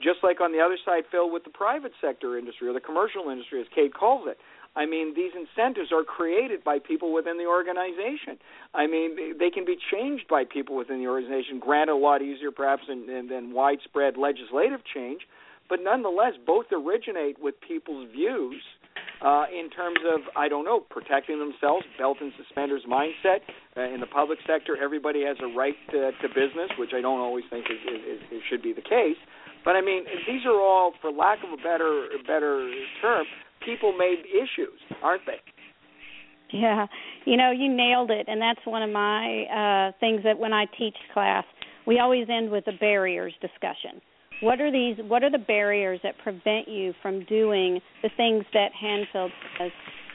[0.00, 3.28] Just like on the other side, Phil, with the private sector industry or the commercial
[3.28, 4.38] industry, as Kate calls it.
[4.78, 8.38] I mean, these incentives are created by people within the organization.
[8.72, 11.58] I mean, they can be changed by people within the organization.
[11.58, 15.22] Granted, a lot easier perhaps than, than, than widespread legislative change,
[15.68, 18.62] but nonetheless, both originate with people's views
[19.20, 23.42] uh, in terms of I don't know protecting themselves, belt and suspenders mindset.
[23.76, 27.18] Uh, in the public sector, everybody has a right to, to business, which I don't
[27.18, 29.18] always think is, is, is, should be the case.
[29.64, 32.70] But I mean, these are all, for lack of a better better
[33.02, 33.26] term,
[33.68, 35.40] people-made issues, aren't they?
[36.52, 36.86] Yeah,
[37.26, 40.64] you know, you nailed it, and that's one of my uh, things that when I
[40.78, 41.44] teach class,
[41.86, 44.00] we always end with a barriers discussion.
[44.40, 44.96] What are these?
[45.06, 49.72] What are the barriers that prevent you from doing the things that Handfield says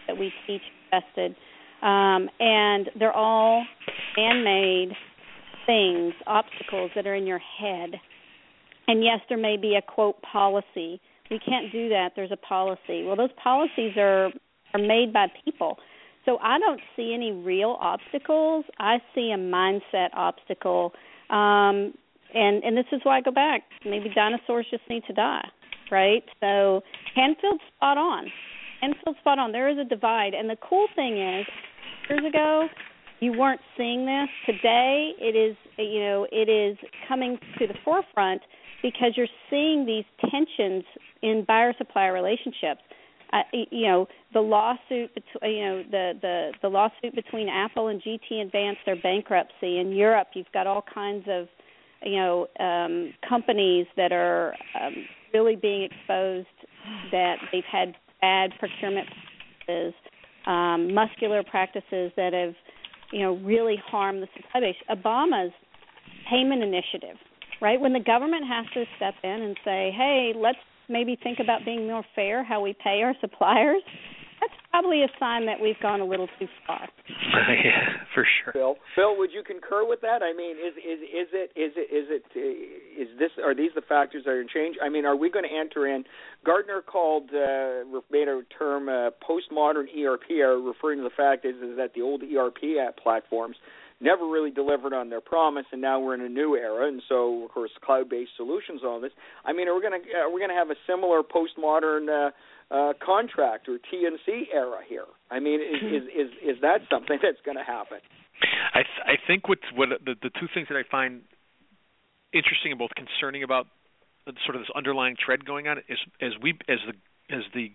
[0.08, 1.36] that we teach vested?
[1.84, 3.64] Um, and they're all
[4.18, 4.94] man-made
[5.66, 7.92] things, obstacles that are in your head.
[8.88, 11.00] And yes, there may be a quote policy.
[11.34, 12.12] We can't do that.
[12.16, 13.04] There's a policy.
[13.04, 14.30] Well, those policies are
[14.76, 15.78] are made by people.
[16.26, 18.66] So I don't see any real obstacles.
[18.80, 20.94] I see a mindset obstacle.
[21.32, 21.96] Um,
[22.36, 23.64] and and this is why I go back.
[23.84, 25.48] Maybe dinosaurs just need to die,
[25.92, 26.24] right?
[26.40, 26.82] So
[27.16, 28.32] Handfield's spot on.
[28.80, 29.52] Handfield's spot on.
[29.52, 31.48] There is a divide, and the cool thing is,
[32.10, 32.68] years ago,
[33.22, 35.14] you weren't seeing this today.
[35.20, 36.78] It is you know it is
[37.08, 38.44] coming to the forefront
[38.84, 40.84] because you're seeing these tensions
[41.24, 42.82] in buyer supplier relationships.
[43.32, 48.00] Uh, you know the lawsuit between you know the the the lawsuit between Apple and
[48.00, 50.28] GT Advanced their bankruptcy in Europe.
[50.36, 51.48] You've got all kinds of
[52.04, 54.94] you know um, companies that are um,
[55.34, 56.46] really being exposed
[57.12, 59.08] that they've had bad procurement
[59.66, 59.94] practices,
[60.46, 62.54] um, muscular practices that have
[63.12, 64.76] you know really harmed the supply base.
[64.92, 65.54] Obama's
[66.30, 67.18] payment initiative,
[67.62, 67.82] right?
[67.82, 70.60] When the government has to step in and say, "Hey, let's
[70.90, 73.82] maybe think about being more fair how we pay our suppliers,"
[74.44, 76.88] that's probably a sign that we've gone a little too far.
[77.64, 78.54] yeah, for sure.
[78.54, 80.22] Phil, Phil, would you concur with that?
[80.22, 83.82] I mean, is is is it is it is it uh, this are these the
[83.82, 84.76] factors that are in change?
[84.84, 86.04] I mean, are we going to enter in?
[86.46, 90.30] Gartner called uh, made a term uh, postmodern ERP,
[90.64, 93.56] referring to the fact is is that the old ERP platforms
[94.00, 97.44] never really delivered on their promise, and now we're in a new era, and so
[97.46, 99.12] of course cloud-based solutions on this.
[99.46, 102.32] I mean, are we going to are we going to have a similar postmodern uh,
[102.72, 105.06] uh, contract or TNC era here.
[105.30, 105.94] I mean, is Hmm.
[105.94, 108.00] is is, is that something that's going to happen?
[108.74, 111.22] I th- I think what's what the the two things that I find
[112.34, 113.68] interesting and both concerning about
[114.46, 117.72] sort of this underlying trend going on is as we as the as the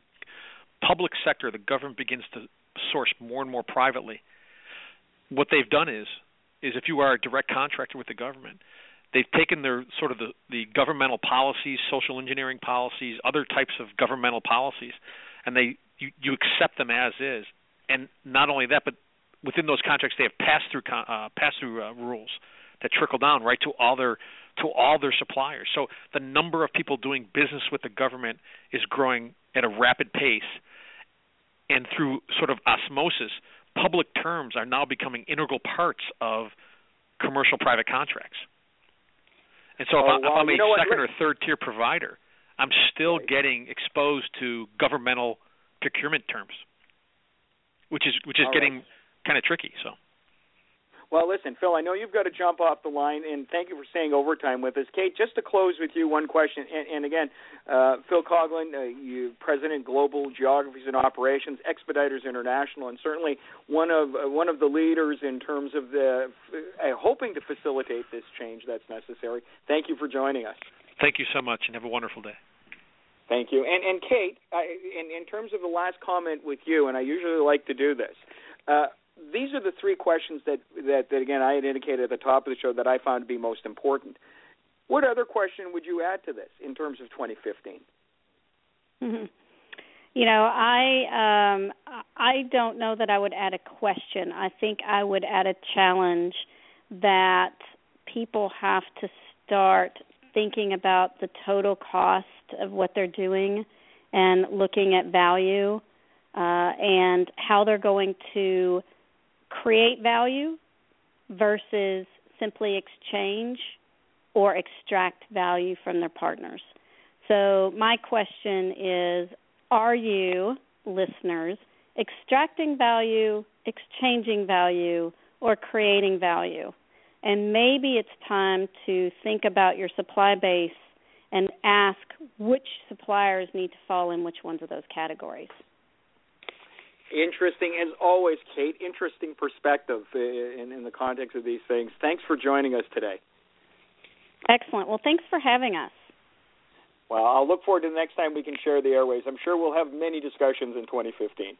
[0.85, 2.49] public sector, the government begins to
[2.93, 4.21] source more and more privately.
[5.31, 6.07] What they've done is
[6.63, 8.59] is if you are a direct contractor with the government,
[9.15, 13.87] they've taken their sort of the, the governmental policies, social engineering policies, other types of
[13.97, 14.93] governmental policies,
[15.47, 17.45] and they you, you accept them as is.
[17.89, 18.95] And not only that, but
[19.45, 22.31] within those contracts, they have pass through uh, pass through uh, rules
[22.83, 24.19] that trickle down right to all their
[24.59, 25.69] to all their suppliers.
[25.75, 28.39] So the number of people doing business with the government
[28.73, 30.43] is growing at a rapid pace,
[31.71, 33.31] and through sort of osmosis,
[33.81, 36.49] public terms are now becoming integral parts of
[37.21, 38.37] commercial private contracts.
[39.79, 40.81] And so if, Oh, I, if I'm a know what?
[40.81, 42.19] second or third tier provider,
[42.59, 45.39] I'm still getting exposed to governmental
[45.81, 46.51] procurement terms,
[47.89, 48.55] which is which is All right.
[48.55, 48.83] getting
[49.25, 49.73] kind of tricky.
[49.83, 49.91] So
[51.11, 53.77] Well, listen, Phil, I know you've got to jump off the line, and thank you
[53.77, 54.85] for staying overtime with us.
[54.95, 57.31] Kate, just to close with you, one question, and, and again,
[57.65, 63.39] uh, Phil Coughlin, uh, you President Global Geographies and Operations, Expeditors International, and certainly
[63.69, 68.05] one of uh, one of the leaders in terms of the uh, hoping to facilitate
[68.13, 69.41] this change that's necessary.
[69.67, 70.57] Thank you for joining us.
[71.01, 72.37] thank you so much, and have a wonderful day.
[73.31, 73.65] Thank you.
[73.65, 77.01] And and Kate, I, in in terms of the last comment with you, and I
[77.01, 78.17] usually like to do this.
[78.67, 78.89] Uh,
[79.33, 82.47] these are the three questions that, that that again I had indicated at the top
[82.47, 84.17] of the show that I found to be most important.
[84.87, 87.81] What other question would you add to this in terms of 2015?
[89.03, 89.29] Mhm.
[90.15, 91.73] You know, I um
[92.17, 94.33] I don't know that I would add a question.
[94.33, 96.35] I think I would add a challenge
[96.91, 97.55] that
[98.07, 99.09] people have to
[99.47, 99.99] start
[100.35, 102.27] thinking about the total cost
[102.59, 103.65] of what they're doing
[104.13, 105.81] and looking at value
[106.35, 108.83] uh, and how they're going to
[109.51, 110.57] create value
[111.31, 112.07] versus
[112.39, 113.59] simply exchange
[114.35, 116.61] or extract value from their partners.
[117.27, 119.29] So, my question is
[119.71, 121.59] Are you, listeners,
[121.99, 126.73] extracting value, exchanging value, or creating value?
[127.23, 130.71] And maybe it's time to think about your supply base
[131.33, 131.99] and ask
[132.39, 135.49] which suppliers need to fall in which ones of those categories.
[137.13, 138.77] Interesting as always, Kate.
[138.81, 141.91] Interesting perspective in, in the context of these things.
[142.01, 143.17] Thanks for joining us today.
[144.49, 144.89] Excellent.
[144.89, 145.91] Well, thanks for having us.
[147.09, 149.23] Well, I'll look forward to the next time we can share the airways.
[149.27, 151.57] I'm sure we'll have many discussions in 2015.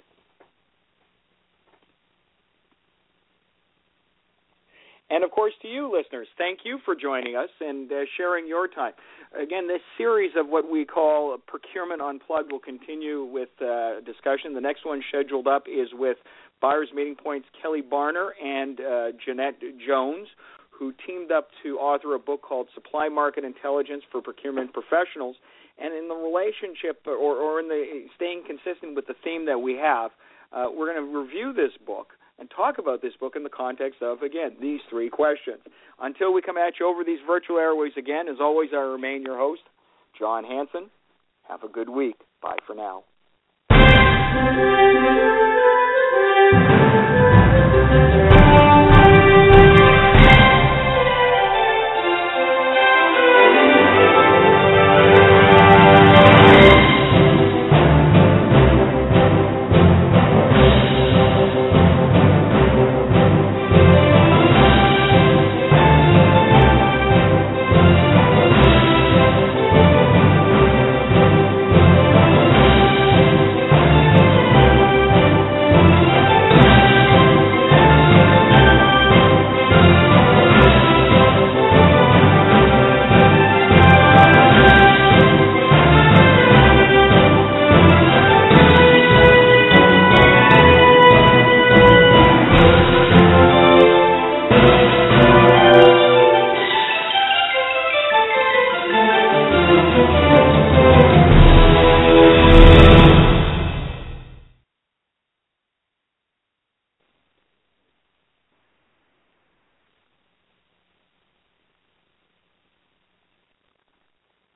[5.11, 8.69] And of course, to you listeners, thank you for joining us and uh, sharing your
[8.69, 8.93] time.
[9.41, 14.55] Again, this series of what we call Procurement Unplugged will continue with uh, discussion.
[14.55, 16.19] The next one scheduled up is with
[16.61, 20.29] Buyers Meeting Point's Kelly Barner and uh, Jeanette Jones,
[20.71, 25.37] who teamed up to author a book called Supply Market Intelligence for Procurement Professionals.
[25.81, 29.75] And in the relationship, or, or in the staying consistent with the theme that we
[29.75, 30.11] have,
[30.53, 34.03] uh, we're going to review this book and talk about this book in the context
[34.03, 35.61] of, again, these three questions.
[36.01, 39.39] Until we come at you over these virtual airways again, as always, I remain your
[39.39, 39.63] host,
[40.19, 40.91] Jon Hansen.
[41.49, 42.17] Have a good week.
[42.43, 43.05] Bye for now.